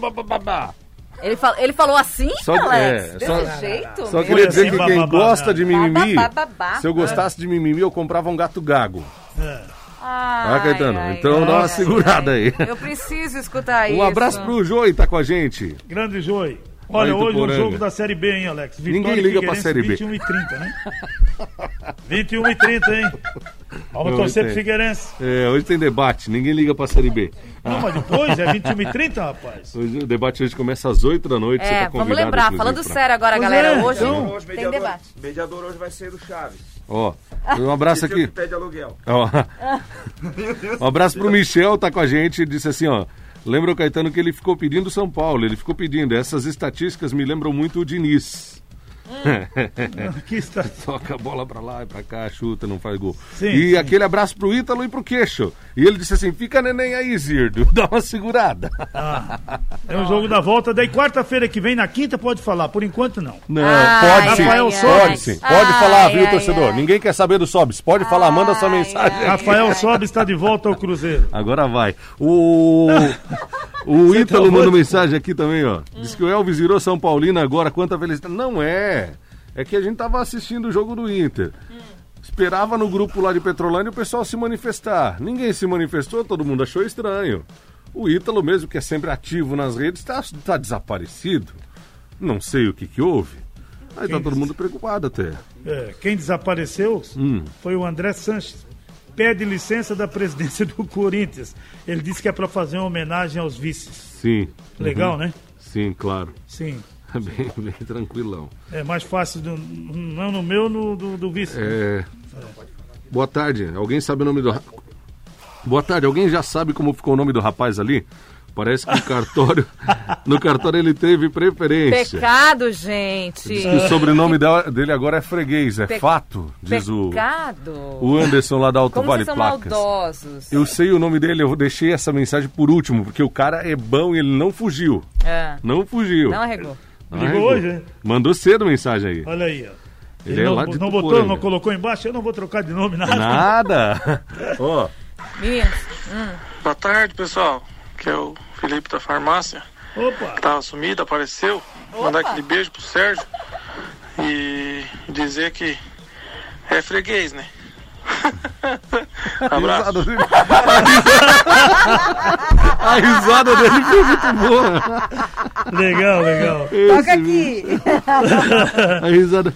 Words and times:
bababá." 1.19 1.25
Ele, 1.27 1.35
fal- 1.35 1.55
ele 1.57 1.73
falou 1.73 1.95
assim, 1.97 2.31
Só- 2.43 2.55
Alex? 2.55 2.73
é, 2.73 3.17
Desse 3.17 3.25
só- 3.25 3.57
jeito? 3.59 4.07
Só 4.07 4.23
queria 4.23 4.47
dizer 4.47 4.67
assim, 4.67 4.77
que 4.77 4.85
quem 4.85 4.95
bababá, 4.99 5.17
gosta 5.19 5.53
de 5.53 5.65
mimimi, 5.65 6.15
Bababá. 6.15 6.75
se 6.75 6.87
eu 6.87 6.93
gostasse 6.93 7.37
de 7.39 7.47
mimimi, 7.47 7.81
eu 7.81 7.91
comprava 7.91 8.29
um 8.29 8.35
gato 8.35 8.61
gago. 8.61 9.03
É. 9.39 9.59
Ai, 10.01 10.55
Ah, 10.55 10.59
Caetano, 10.63 10.97
ai, 10.97 11.17
então 11.19 11.39
ai, 11.39 11.45
dá 11.45 11.51
uma 11.51 11.61
ai, 11.63 11.67
segurada 11.69 12.31
ai. 12.31 12.53
aí. 12.57 12.67
Eu 12.69 12.77
preciso 12.77 13.37
escutar 13.37 13.89
isso. 13.89 13.99
Um 13.99 14.01
abraço 14.03 14.41
pro 14.43 14.63
Joey, 14.63 14.93
tá 14.93 15.05
com 15.05 15.17
a 15.17 15.23
gente. 15.23 15.75
Grande 15.85 16.21
Joey. 16.21 16.57
Olha, 16.91 17.15
hoje 17.15 17.27
o 17.27 17.31
Tuporanga. 17.33 17.55
jogo 17.55 17.77
da 17.77 17.89
Série 17.91 18.15
B, 18.15 18.31
hein, 18.31 18.47
Alex? 18.47 18.77
Vitória 18.79 18.99
Ninguém 19.15 19.23
liga 19.23 19.41
pra 19.41 19.55
Série 19.55 19.81
B. 19.83 19.89
21 19.89 20.13
e 20.15 20.19
30, 20.19 20.57
né? 20.59 20.73
21 22.07 22.47
e 22.47 22.55
30, 22.55 22.95
hein? 22.95 23.11
Vamos 23.93 24.11
Não, 24.11 24.17
torcer 24.17 24.45
pro. 24.45 24.53
Figueirense. 24.55 25.09
É, 25.21 25.47
hoje 25.49 25.65
tem 25.65 25.77
debate, 25.77 26.31
ninguém 26.31 26.53
liga 26.53 26.73
pra 26.73 26.87
Série 26.87 27.09
B. 27.11 27.31
Não, 27.63 27.79
mas 27.79 27.93
depois 27.93 28.39
é 28.39 28.51
21 28.51 28.81
e 28.81 28.91
30, 28.91 29.23
rapaz. 29.23 29.75
Hoje, 29.75 29.97
o 29.99 30.07
debate 30.07 30.43
hoje 30.43 30.55
começa 30.55 30.89
às 30.89 31.03
8 31.03 31.29
da 31.29 31.39
noite, 31.39 31.63
você 31.63 31.71
É, 31.73 31.83
tá 31.83 31.89
vamos 31.89 32.15
lembrar, 32.17 32.51
falando 32.53 32.83
pra- 32.83 32.93
sério 32.93 33.13
agora, 33.15 33.37
Pois 33.37 33.49
galera. 33.49 33.67
é, 33.79 33.83
hoje 33.83 33.99
então. 34.03 34.31
Hoje, 34.31 34.45
tem 34.47 34.55
mediador, 34.55 34.79
debate. 34.81 35.03
mediador 35.21 35.63
hoje 35.65 35.77
vai 35.77 35.91
ser 35.91 36.11
o 36.13 36.17
Chaves. 36.25 36.59
Ó, 36.87 37.13
um 37.59 37.69
abraço 37.69 38.05
é 38.05 38.09
o 38.09 38.11
aqui. 38.11 38.27
pede 38.27 38.53
aluguel. 38.53 38.97
Ó. 39.05 39.29
Um 40.81 40.85
abraço 40.87 41.17
pro 41.19 41.29
Michel, 41.29 41.77
tá 41.77 41.91
com 41.91 41.99
a 41.99 42.07
gente, 42.07 42.45
disse 42.45 42.67
assim, 42.67 42.87
ó. 42.87 43.05
Lembra 43.45 43.71
o 43.71 43.75
Caetano 43.75 44.11
que 44.11 44.19
ele 44.19 44.33
ficou 44.33 44.55
pedindo 44.55 44.89
São 44.89 45.09
Paulo, 45.09 45.45
ele 45.45 45.55
ficou 45.55 45.73
pedindo. 45.73 46.15
Essas 46.15 46.45
estatísticas 46.45 47.13
me 47.13 47.25
lembram 47.25 47.53
muito 47.53 47.79
o 47.79 47.85
Diniz. 47.85 48.61
Aqui 50.17 50.35
está. 50.35 50.63
Toca 50.85 51.15
a 51.15 51.17
bola 51.17 51.45
pra 51.45 51.59
lá 51.59 51.83
e 51.83 51.85
pra 51.85 52.03
cá, 52.03 52.29
chuta, 52.29 52.67
não 52.67 52.79
faz 52.79 52.97
gol. 52.97 53.15
Sim, 53.33 53.47
e 53.49 53.71
sim. 53.71 53.77
aquele 53.77 54.03
abraço 54.03 54.35
pro 54.37 54.53
Ítalo 54.53 54.83
e 54.83 54.87
pro 54.87 55.03
Queixo. 55.03 55.51
E 55.75 55.81
ele 55.85 55.97
disse 55.97 56.13
assim: 56.13 56.31
fica 56.31 56.61
neném 56.61 56.93
aí, 56.93 57.17
Zirdo, 57.17 57.67
dá 57.73 57.87
uma 57.91 58.01
segurada. 58.01 58.69
É 59.87 59.97
um 59.97 60.05
jogo 60.07 60.27
da 60.27 60.39
volta. 60.39 60.73
Daí 60.73 60.87
quarta-feira 60.89 61.47
que 61.47 61.59
vem, 61.59 61.75
na 61.75 61.87
quinta, 61.87 62.17
pode 62.17 62.41
falar. 62.41 62.69
Por 62.69 62.83
enquanto, 62.83 63.21
não. 63.21 63.37
Não, 63.47 63.63
Ai, 63.65 64.25
pode 64.25 64.35
sim. 64.37 64.43
ai, 64.43 64.59
pode 64.59 64.85
ai. 65.11 65.17
sim. 65.17 65.39
Pode 65.39 65.53
Ai, 65.71 65.79
falar, 65.79 66.09
viu, 66.09 66.25
ai, 66.25 66.31
torcedor? 66.31 66.69
ai. 66.69 66.75
Ninguém 66.75 66.99
quer 66.99 67.13
saber 67.13 67.37
do 67.37 67.47
Sobs. 67.47 67.81
Pode 67.81 68.05
falar, 68.05 68.31
manda 68.31 68.53
sua 68.55 68.69
Ai, 68.69 68.77
mensagem. 68.77 69.25
Rafael 69.27 69.73
Sobe 69.75 70.05
está 70.05 70.23
de 70.23 70.35
volta 70.35 70.69
ao 70.69 70.75
Cruzeiro. 70.75 71.27
Agora 71.31 71.67
vai. 71.67 71.95
O, 72.19 72.87
o 73.85 74.07
Você 74.07 74.19
Ítalo 74.21 74.45
tá 74.45 74.51
mandou 74.51 74.71
mensagem 74.71 75.17
aqui 75.17 75.33
também, 75.33 75.63
ó. 75.65 75.81
Diz 76.01 76.13
que 76.15 76.23
o 76.23 76.27
Elvis 76.29 76.59
virou 76.59 76.79
São 76.79 76.99
Paulino 76.99 77.39
agora, 77.39 77.71
quanta 77.71 77.97
felicidade. 77.97 78.33
Não 78.33 78.61
é. 78.61 78.98
É 79.55 79.65
que 79.65 79.75
a 79.75 79.81
gente 79.81 79.97
tava 79.97 80.21
assistindo 80.21 80.67
o 80.67 80.71
jogo 80.71 80.95
do 80.95 81.11
Inter. 81.11 81.51
Esperava 82.21 82.77
no 82.77 82.87
grupo 82.89 83.21
lá 83.21 83.33
de 83.33 83.39
Petrolândia 83.39 83.89
o 83.91 83.95
pessoal 83.95 84.23
se 84.25 84.35
manifestar. 84.37 85.19
Ninguém 85.21 85.51
se 85.53 85.65
manifestou, 85.65 86.23
todo 86.23 86.45
mundo 86.45 86.63
achou 86.63 86.83
estranho. 86.83 87.43
O 87.93 88.07
Ítalo, 88.09 88.43
mesmo 88.43 88.67
que 88.67 88.77
é 88.77 88.81
sempre 88.81 89.09
ativo 89.09 89.55
nas 89.55 89.75
redes, 89.75 90.03
tá, 90.03 90.23
tá 90.45 90.57
desaparecido. 90.57 91.51
Não 92.19 92.39
sei 92.39 92.67
o 92.67 92.73
que 92.73 92.85
que 92.85 93.01
houve. 93.01 93.37
Aí 93.97 94.07
tá 94.07 94.13
Quem 94.15 94.21
todo 94.23 94.35
mundo 94.35 94.53
preocupado 94.53 95.07
até. 95.07 95.33
É, 95.65 95.95
quem 95.99 96.15
desapareceu 96.15 97.01
Hum. 97.17 97.43
foi 97.61 97.75
o 97.75 97.83
André 97.85 98.13
Sanches. 98.13 98.65
Pede 99.15 99.43
licença 99.43 99.95
da 99.95 100.07
presidência 100.07 100.65
do 100.65 100.85
Corinthians. 100.85 101.55
Ele 101.87 102.01
disse 102.01 102.21
que 102.21 102.29
é 102.29 102.31
para 102.31 102.47
fazer 102.47 102.77
uma 102.77 102.85
homenagem 102.85 103.41
aos 103.41 103.57
vices. 103.57 103.93
Sim. 103.95 104.47
Legal, 104.79 105.13
Uhum. 105.13 105.17
né? 105.19 105.33
Sim, 105.57 105.93
claro. 105.97 106.33
Sim. 106.47 106.79
Bem, 107.13 107.51
bem 107.57 107.73
tranquilão. 107.85 108.49
É 108.71 108.83
mais 108.83 109.03
fácil, 109.03 109.41
do, 109.41 109.57
não 109.57 110.31
no 110.31 110.43
meu, 110.43 110.69
no 110.69 110.95
do, 110.95 111.17
do 111.17 111.31
vice. 111.31 111.55
É... 111.57 112.03
Boa 113.11 113.27
tarde. 113.27 113.71
Alguém 113.75 113.99
sabe 113.99 114.21
o 114.21 114.25
nome 114.25 114.41
do. 114.41 114.53
Boa 115.65 115.81
tarde. 115.81 116.05
Alguém 116.05 116.29
já 116.29 116.43
sabe 116.43 116.73
como 116.73 116.93
ficou 116.93 117.13
o 117.13 117.17
nome 117.17 117.33
do 117.33 117.39
rapaz 117.39 117.79
ali? 117.79 118.05
Parece 118.53 118.85
que 118.85 118.93
o 118.93 119.01
cartório. 119.03 119.65
no 120.25 120.39
cartório 120.39 120.79
ele 120.79 120.93
teve 120.93 121.29
preferência. 121.29 122.19
Pecado, 122.19 122.71
gente. 122.71 123.47
Diz 123.47 123.63
que 123.63 123.75
o 123.75 123.87
sobrenome 123.87 124.37
dele 124.71 124.91
agora 124.91 125.17
é 125.17 125.21
freguês, 125.21 125.79
é 125.79 125.87
Pe- 125.87 125.99
fato, 125.99 126.51
diz 126.61 126.89
o, 126.89 127.09
Pecado. 127.09 127.71
o 128.01 128.17
Anderson 128.17 128.57
lá 128.57 128.69
da 128.69 128.79
Alto 128.81 128.95
Como 128.95 129.07
Vale 129.07 129.23
vocês 129.23 129.27
são 129.27 129.35
Placas. 129.35 129.71
maldosos. 129.71 130.51
Eu 130.51 130.65
sei 130.65 130.91
o 130.91 130.99
nome 130.99 131.19
dele, 131.19 131.41
eu 131.43 131.55
deixei 131.55 131.93
essa 131.93 132.11
mensagem 132.11 132.49
por 132.49 132.69
último, 132.69 133.05
porque 133.05 133.23
o 133.23 133.29
cara 133.29 133.65
é 133.65 133.75
bom 133.75 134.13
e 134.13 134.19
ele 134.19 134.35
não 134.37 134.51
fugiu. 134.51 135.03
É. 135.23 135.55
Não 135.63 135.85
fugiu. 135.85 136.31
Não 136.31 136.41
arregou. 136.41 136.75
Ligou 137.11 137.41
hoje, 137.41 137.67
né? 137.67 137.81
Mandou 138.03 138.33
cedo 138.33 138.65
mensagem 138.65 139.09
aí. 139.11 139.23
Olha 139.25 139.45
aí, 139.45 139.67
ó. 139.67 139.89
Ele 140.25 140.41
é 140.41 140.43
não, 140.43 140.55
não 140.55 140.89
botou, 140.91 141.25
não 141.25 141.37
colocou 141.37 141.71
embaixo, 141.71 142.07
eu 142.07 142.13
não 142.13 142.21
vou 142.21 142.33
trocar 142.33 142.61
de 142.61 142.71
nome, 142.71 142.97
nada. 142.97 143.15
Nada. 143.15 144.23
Ó, 144.59 144.89
Meninos, 145.39 145.73
Boa 146.61 146.75
tarde, 146.75 147.13
pessoal. 147.13 147.63
Que 147.97 148.09
é 148.09 148.15
o 148.15 148.35
Felipe 148.55 148.89
da 148.89 148.99
farmácia. 148.99 149.63
Opa! 149.95 150.39
Tava 150.41 150.61
sumido, 150.61 151.01
apareceu. 151.01 151.61
Mandar 151.97 152.19
aquele 152.19 152.41
beijo 152.41 152.71
pro 152.71 152.81
Sérgio. 152.81 153.25
E 154.19 154.83
dizer 155.07 155.51
que 155.51 155.77
é 156.69 156.81
freguês, 156.81 157.31
né? 157.33 157.45
Abraço. 159.49 159.91
risada 159.91 160.05
dele. 160.05 160.23
A 162.79 162.95
risada 162.95 163.55
dele 163.55 163.83
foi 163.83 164.03
muito 164.03 164.33
boa. 164.33 165.09
Legal, 165.73 166.21
legal. 166.23 166.67
toca 166.97 167.13
aqui. 167.13 167.63
A 169.03 169.07
risada. 169.09 169.53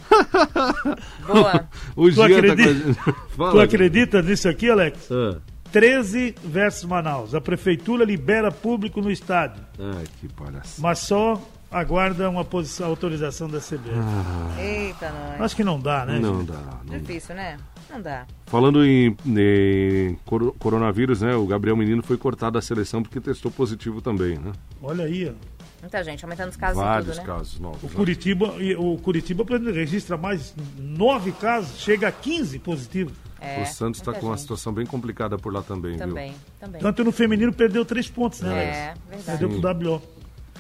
Boa. 1.27 1.67
O 1.96 2.10
Jean 2.10 2.27
tá 2.27 2.36
acredita- 2.38 2.74
gente. 2.74 3.00
Fala, 3.38 3.51
Tu 3.51 3.60
acredita 3.60 4.22
nisso 4.22 4.50
aqui, 4.50 4.70
Alex? 4.70 5.10
Ah, 5.12 5.38
13 5.72 6.36
versus 6.43 6.84
Manaus. 6.86 7.34
A 7.36 7.41
prefeitura 7.41 8.03
libera 8.03 8.51
público 8.51 9.00
no 9.01 9.12
estádio, 9.12 9.62
Ai, 9.79 10.03
que 10.20 10.27
palhaçada. 10.29 10.67
mas 10.79 11.00
só 11.00 11.41
aguarda 11.72 12.29
uma 12.29 12.43
posição, 12.46 12.88
autorização 12.88 13.48
da 13.50 13.60
CBF. 13.60 14.60
Eita, 14.60 15.12
não. 15.38 15.43
Acho 15.46 15.55
que 15.55 15.63
não 15.63 15.79
dá, 15.79 16.05
né? 16.05 16.20
Não 16.20 16.39
gente? 16.39 16.51
dá. 16.51 16.58
Não 16.86 16.91
dá. 16.91 16.98
Difícil, 16.98 17.36
né? 17.36 17.58
Não 17.91 18.01
dá. 18.01 18.25
Falando 18.48 18.84
em, 18.86 19.15
em 19.25 20.17
coro- 20.25 20.55
coronavírus, 20.60 21.22
né? 21.22 21.36
O 21.36 21.46
Gabriel 21.46 21.75
Menino 21.77 22.01
foi 22.03 22.17
cortado 22.17 22.53
da 22.53 22.62
seleção 22.62 23.01
porque 23.03 23.20
testou 23.20 23.51
positivo 23.51 24.01
também, 24.01 24.38
né? 24.38 24.51
Olha 24.82 25.05
aí, 25.05 25.29
ó. 25.29 25.62
Muita 25.84 26.02
gente, 26.02 26.24
aumentando 26.24 26.50
os 26.50 26.56
casos 26.56 26.82
Vários 26.82 27.18
tudo, 27.18 27.28
né? 27.28 27.34
casos 27.34 27.60
novos. 27.60 27.84
O 27.84 27.88
né? 27.88 27.94
Curitiba, 27.94 28.56
o 28.80 28.98
Curitiba 29.00 29.44
registra 29.74 30.16
mais 30.16 30.56
nove 30.78 31.34
casos, 31.34 31.78
chega 31.82 32.08
a 32.08 32.12
15 32.12 32.58
positivos. 32.60 33.13
É, 33.41 33.62
o 33.62 33.65
Santos 33.65 34.00
está 34.00 34.13
com 34.13 34.28
uma 34.28 34.36
gente. 34.36 34.43
situação 34.43 34.72
bem 34.72 34.86
complicada 34.86 35.38
por 35.38 35.52
lá 35.52 35.62
também, 35.62 35.98
Também, 35.98 36.34
também. 36.58 36.82
Tanto 36.82 37.04
no 37.04 37.12
feminino 37.12 37.52
perdeu 37.52 37.84
três 37.84 38.08
pontos, 38.08 38.39
né, 38.39 38.50
Alex? 38.50 38.78
É, 38.78 38.93
verdade. 39.10 39.39
Perdeu 39.39 39.60
pro 39.60 39.91
WO. 39.96 40.02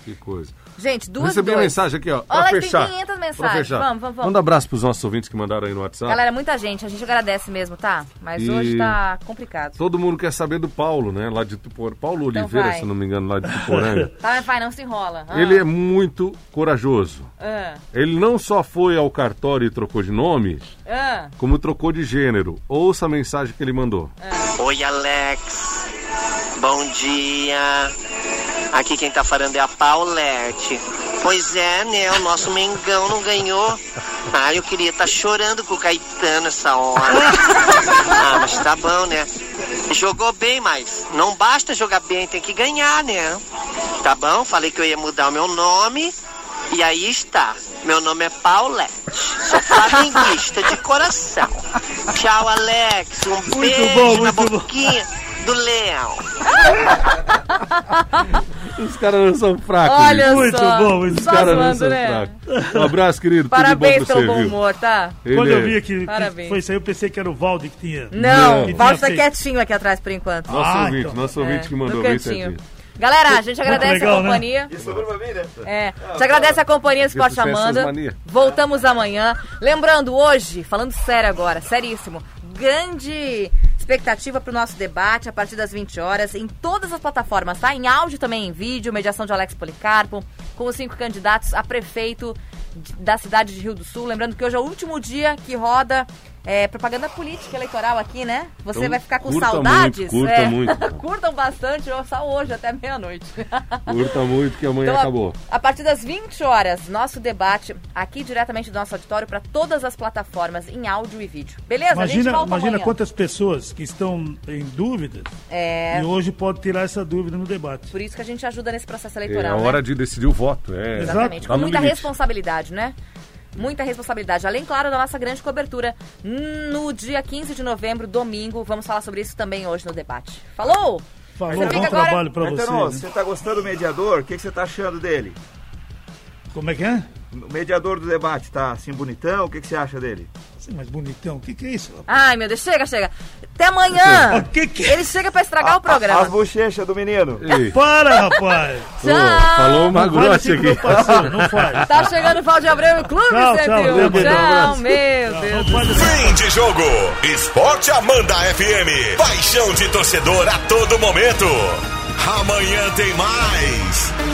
Que 0.03 0.15
coisa. 0.15 0.51
Gente, 0.77 1.09
duas 1.09 1.27
Recebi 1.29 1.51
uma 1.51 1.55
dois. 1.57 1.65
mensagem 1.65 1.97
aqui, 1.97 2.11
ó. 2.11 2.19
Pra 2.21 2.35
Olha, 2.37 2.49
tem 2.49 2.61
fechar. 2.61 2.87
500 2.89 3.05
Pra 3.05 3.17
mensagens. 3.17 3.53
fechar. 3.67 3.79
Vamos, 3.79 4.01
vamos, 4.01 4.15
vamos. 4.17 4.25
Manda 4.25 4.39
abraço 4.39 4.67
pros 4.67 4.83
nossos 4.83 5.03
ouvintes 5.03 5.29
que 5.29 5.35
mandaram 5.37 5.67
aí 5.67 5.73
no 5.73 5.79
WhatsApp. 5.81 6.09
Galera, 6.09 6.31
muita 6.31 6.57
gente. 6.57 6.85
A 6.85 6.89
gente 6.89 7.01
agradece 7.03 7.49
mesmo, 7.49 7.77
tá? 7.77 8.05
Mas 8.21 8.43
E- 8.43 8.51
hoje 8.51 8.77
tá 8.77 9.17
complicado. 9.25 9.77
Todo 9.77 9.97
mundo 9.97 10.17
quer 10.17 10.31
saber 10.33 10.59
do 10.59 10.67
Paulo, 10.67 11.11
né? 11.13 11.29
Lá 11.29 11.43
de 11.45 11.55
Tupor... 11.55 11.95
Paulo 11.95 12.29
Então 12.29 12.41
Oliveira, 12.43 12.69
vai. 12.69 12.79
se 12.79 12.85
não 12.85 12.93
me 12.95 13.05
engano, 13.05 13.27
lá 13.29 13.39
de 13.39 13.49
Tuporanga. 13.49 14.11
Tá, 14.19 14.29
mas 14.29 14.45
vai, 14.45 14.59
não 14.59 14.71
se 14.71 14.81
enrola. 14.81 15.25
Ah, 15.29 15.39
Ele 15.41 15.57
é 15.57 15.63
muito 15.63 16.33
corajoso. 16.51 17.23
ah, 17.39 17.75
Ele 17.93 18.19
não 18.19 18.37
só 18.37 18.61
foi 18.61 18.97
ao 18.97 19.09
cartório 19.09 19.67
e 19.67 19.69
trocou 19.69 20.03
de 20.03 20.11
nome, 20.11 20.59
ah. 20.85 21.29
como 21.37 21.57
trocou 21.57 21.91
de 21.93 22.03
gênero. 22.03 22.59
Ouça 22.67 23.05
a 23.05 23.09
mensagem 23.09 23.53
que 23.55 23.63
ele 23.63 23.71
mandou. 23.73 24.09
Oi, 24.59 24.83
Alex. 24.83 25.87
Bom 26.59 26.91
dia. 26.93 27.89
Aqui 28.73 28.97
quem 28.97 29.11
tá 29.11 29.23
falando 29.23 29.55
é 29.55 29.59
a 29.59 29.67
Paulette. 29.67 30.79
Pois 31.21 31.55
é, 31.55 31.85
né? 31.85 32.11
O 32.13 32.19
nosso 32.21 32.51
Mengão 32.51 33.07
não 33.07 33.21
ganhou. 33.21 33.79
Ah, 34.33 34.53
eu 34.53 34.63
queria 34.63 34.89
estar 34.89 35.07
chorando 35.07 35.63
com 35.63 35.75
o 35.75 35.79
Caetano 35.79 36.47
essa 36.47 36.75
hora. 36.75 37.03
Ah, 38.25 38.37
mas 38.39 38.57
tá 38.59 38.75
bom, 38.75 39.05
né? 39.05 39.27
Jogou 39.91 40.31
bem, 40.33 40.59
mas 40.61 41.05
não 41.13 41.35
basta 41.35 41.75
jogar 41.75 41.99
bem, 41.99 42.25
tem 42.25 42.39
que 42.41 42.53
ganhar, 42.53 43.03
né? 43.03 43.37
Tá 44.01 44.15
bom? 44.15 44.43
Falei 44.45 44.71
que 44.71 44.79
eu 44.79 44.85
ia 44.85 44.97
mudar 44.97 45.27
o 45.27 45.31
meu 45.31 45.47
nome. 45.47 46.13
E 46.71 46.81
aí 46.81 47.09
está. 47.09 47.53
Meu 47.83 47.99
nome 48.01 48.25
é 48.25 48.29
Paulette. 48.29 48.93
Sou 49.11 49.59
flamenguista 49.61 50.63
de 50.63 50.77
coração. 50.77 51.47
Tchau, 52.15 52.47
Alex. 52.47 53.27
Um 53.27 53.59
beijo 53.59 53.93
bom, 53.93 54.13
na 54.23 54.31
muito 54.31 54.35
bom. 54.35 54.57
boquinha 54.59 55.07
do 55.45 55.53
leão. 55.53 56.17
Os 58.79 58.97
caras 58.97 59.21
não 59.21 59.35
são 59.35 59.57
fracos. 59.57 59.97
Olha 59.99 60.25
gente. 60.25 60.35
Muito 60.35 60.57
só. 60.57 60.77
bom, 60.79 60.99
Os 61.05 61.25
caras 61.25 61.57
não 61.57 61.75
são 61.75 61.89
né? 61.89 62.07
fracos. 62.07 62.75
Um 62.75 62.81
abraço, 62.83 63.21
querido. 63.21 63.49
Parabéns 63.49 64.05
pelo 64.05 64.25
bom 64.25 64.41
humor, 64.45 64.73
tá? 64.73 65.11
Ele 65.25 65.35
Quando 65.35 65.49
eu 65.49 65.57
é- 65.59 65.61
vi 65.61 65.81
que, 65.81 66.05
que 66.05 66.47
foi 66.49 66.59
isso 66.59 66.71
aí, 66.71 66.77
eu 66.77 66.81
pensei 66.81 67.09
que 67.09 67.19
era 67.19 67.29
o 67.29 67.33
Valde 67.33 67.69
que 67.69 67.77
tinha. 67.77 68.09
Não, 68.11 68.65
Que 68.65 68.71
o 68.71 68.75
tinha 68.75 68.87
tá 68.89 68.97
feito. 68.97 69.15
quietinho 69.15 69.59
aqui 69.59 69.73
atrás 69.73 69.99
por 69.99 70.11
enquanto. 70.11 70.51
Nosso 70.51 70.69
Ah, 70.69 70.83
ouvinte, 70.85 70.99
então. 71.07 71.13
nosso 71.13 71.39
ouvinte 71.39 71.67
que 71.67 71.73
É, 71.73 71.77
mandou 71.77 71.97
no 71.97 72.03
bem 72.03 72.17
certinho. 72.19 72.57
Galera, 72.99 73.39
a 73.39 73.41
gente 73.41 73.59
agradece 73.59 73.93
legal, 73.93 74.17
a 74.17 74.21
né? 74.21 74.25
companhia. 74.27 74.67
Isso 74.71 74.83
sobrou 74.83 75.05
pra 75.05 75.17
mim, 75.17 75.33
né? 75.33 75.43
É, 75.65 75.93
a 76.09 76.11
gente 76.13 76.23
agradece 76.23 76.59
a 76.59 76.65
companhia 76.65 77.05
do 77.05 77.09
Esporte 77.09 77.39
Amanda. 77.39 77.91
Voltamos 78.25 78.85
amanhã. 78.85 79.35
Lembrando, 79.59 80.13
hoje, 80.15 80.63
falando 80.63 80.91
sério 80.91 81.27
agora, 81.27 81.59
seríssimo, 81.59 82.21
grande 82.57 83.51
expectativa 83.83 84.39
para 84.39 84.49
o 84.49 84.53
nosso 84.53 84.77
debate 84.77 85.27
a 85.27 85.33
partir 85.33 85.57
das 85.57 85.71
20 85.71 85.99
horas 85.99 86.33
em 86.33 86.47
todas 86.47 86.93
as 86.93 86.99
plataformas, 86.99 87.59
tá? 87.59 87.75
Em 87.75 87.85
áudio 87.85 88.17
também 88.17 88.47
em 88.47 88.51
vídeo, 88.51 88.93
mediação 88.93 89.25
de 89.25 89.33
Alex 89.33 89.53
Policarpo, 89.53 90.23
com 90.55 90.65
os 90.65 90.75
cinco 90.75 90.95
candidatos 90.95 91.53
a 91.53 91.61
prefeito 91.61 92.33
da 92.97 93.17
cidade 93.17 93.53
de 93.53 93.59
Rio 93.59 93.75
do 93.75 93.83
Sul. 93.83 94.05
Lembrando 94.05 94.35
que 94.35 94.43
hoje 94.43 94.55
é 94.55 94.59
o 94.59 94.63
último 94.63 94.99
dia 94.99 95.35
que 95.45 95.55
roda 95.55 96.07
é, 96.45 96.67
propaganda 96.67 97.07
política 97.09 97.55
eleitoral 97.55 97.97
aqui, 97.97 98.25
né? 98.25 98.47
Você 98.65 98.79
Então, 98.79 98.89
vai 98.91 98.99
ficar 98.99 99.19
com 99.19 99.31
curta 99.31 99.49
saudades? 99.49 99.99
muito, 99.99 100.11
curta 100.11 100.33
É. 100.33 100.45
muito. 100.47 100.73
Curtam 101.03 101.33
bastante, 101.33 101.89
só 102.07 102.27
hoje 102.29 102.53
até 102.53 102.71
meia-noite. 102.73 103.25
Curta 103.85 104.19
muito 104.21 104.57
que 104.57 104.65
amanhã 104.65 104.83
Então, 104.89 104.95
a- 104.95 104.99
acabou. 105.01 105.33
A, 105.49 105.59
partir 105.59 105.83
das 105.83 106.03
20 106.03 106.43
horas, 106.43 106.87
nosso 106.89 107.19
debate 107.19 107.75
aqui 107.93 108.23
diretamente 108.23 108.69
do 108.71 108.73
nosso 108.79 108.93
auditório 108.95 109.27
para 109.27 109.39
todas 109.39 109.83
as 109.85 109.95
plataformas 109.95 110.67
em 110.67 110.87
áudio 110.87 111.21
e 111.21 111.27
vídeo. 111.27 111.57
Beleza? 111.67 111.93
a 112.01 112.05
gente 112.05 112.15
Imagina, 112.15 112.31
volta 112.31 112.47
imagina 112.47 112.69
amanhã. 112.71 112.83
quantas 112.83 113.11
pessoas 113.11 113.71
que 113.73 113.83
estão 113.83 114.35
em 114.47 114.63
dúvidas 114.75 115.23
É, 115.49 116.01
e 116.01 116.05
hoje 116.05 116.31
pode 116.31 116.59
tirar 116.61 116.81
essa 116.81 117.03
dúvida 117.05 117.37
no 117.37 117.45
debate. 117.45 117.89
por 117.91 118.01
isso 118.01 118.15
que 118.15 118.21
a 118.21 118.25
gente 118.25 118.45
ajuda 118.45 118.71
nesse 118.71 118.85
processo 118.85 119.17
É 119.19 119.23
eleitoral. 119.25 119.57
a 119.57 119.61
né? 119.61 119.67
hora 119.67 119.81
de 119.81 119.93
decidir 119.95 120.25
o 120.27 120.31
voto. 120.31 120.73
É, 120.73 120.99
Exatamente, 120.99 121.47
tá 121.47 121.53
com 121.53 121.53
no 121.57 121.63
muita 121.63 121.77
limite. 121.79 121.93
responsabilidade, 121.93 122.73
né? 122.73 122.93
Muita 123.55 123.83
responsabilidade. 123.83 124.47
Além, 124.47 124.65
claro, 124.65 124.89
da 124.89 124.97
nossa 124.97 125.17
grande 125.17 125.41
cobertura 125.41 125.95
no 126.71 126.91
dia 126.91 127.21
15 127.21 127.55
de 127.55 127.63
novembro, 127.63 128.07
domingo. 128.07 128.63
Vamos 128.63 128.85
falar 128.85 129.01
sobre 129.01 129.21
isso 129.21 129.35
também 129.35 129.67
hoje 129.67 129.85
no 129.85 129.93
debate. 129.93 130.41
Falou? 130.55 131.01
Falou, 131.35 131.55
Você 131.55 131.65
bom 131.65 131.71
fica 131.71 131.89
trabalho 131.89 132.31
pra 132.31 132.49
você. 132.49 132.71
Né? 132.71 132.79
você 132.91 133.09
tá 133.09 133.23
gostando 133.23 133.55
do 133.57 133.63
mediador? 133.63 134.19
O 134.19 134.23
que, 134.23 134.35
que 134.35 134.41
você 134.41 134.51
tá 134.51 134.63
achando 134.63 134.99
dele? 134.99 135.33
Como 136.53 136.69
é 136.69 136.75
que 136.75 136.83
é? 136.83 137.03
O 137.33 137.51
mediador 137.51 137.99
do 137.99 138.07
debate 138.07 138.51
tá 138.51 138.71
assim 138.71 138.93
bonitão, 138.93 139.45
o 139.45 139.49
que, 139.49 139.59
que 139.59 139.65
você 139.65 139.75
acha 139.75 139.99
dele? 139.99 140.29
Assim, 140.63 140.71
mas 140.77 140.87
bonitão, 140.87 141.35
o 141.35 141.39
que, 141.41 141.53
que 141.53 141.65
é 141.65 141.69
isso? 141.71 141.91
rapaz? 141.97 142.21
Ai, 142.29 142.37
meu 142.37 142.47
Deus, 142.47 142.61
chega, 142.61 142.85
chega. 142.85 143.11
Até 143.53 143.65
amanhã. 143.65 144.37
O 144.37 144.43
que 144.49 144.65
que 144.65 144.85
é? 144.85 144.93
Ele 144.93 145.03
chega 145.03 145.29
pra 145.29 145.41
estragar 145.41 145.73
o 145.73 145.77
As 145.77 145.81
programa. 145.83 146.23
bochechas 146.25 146.87
do 146.87 146.95
menino. 146.95 147.37
Ei, 147.43 147.69
Para, 147.71 148.21
rapaz! 148.21 148.79
ô, 149.03 149.55
falou 149.57 149.89
uma 149.89 150.07
grossa 150.07 150.53
aqui. 150.53 150.73
parceiro, 150.75 151.29
não 151.31 151.49
faz. 151.49 151.85
Tá 151.87 152.03
chegando 152.05 152.39
o 152.39 152.43
Valde 152.43 152.67
Abreu 152.69 152.97
e 152.97 153.01
o 153.01 153.03
Clube 153.09 153.27
Tchau, 153.27 153.55
tchau, 153.57 153.65
101. 153.65 153.95
Leandro. 153.95 154.21
Tchau, 154.23 154.31
abraço. 154.31 154.81
meu 154.81 155.33
Deus. 155.41 155.97
Fim 155.97 156.33
de 156.33 156.49
jogo. 156.51 156.81
Esporte 157.23 157.91
Amanda 157.91 158.33
FM. 158.55 159.17
Paixão 159.17 159.73
de 159.73 159.89
torcedor 159.89 160.47
a 160.47 160.57
todo 160.69 160.97
momento. 160.97 161.45
Amanhã 162.39 162.89
tem 162.95 163.13
mais. 163.15 164.32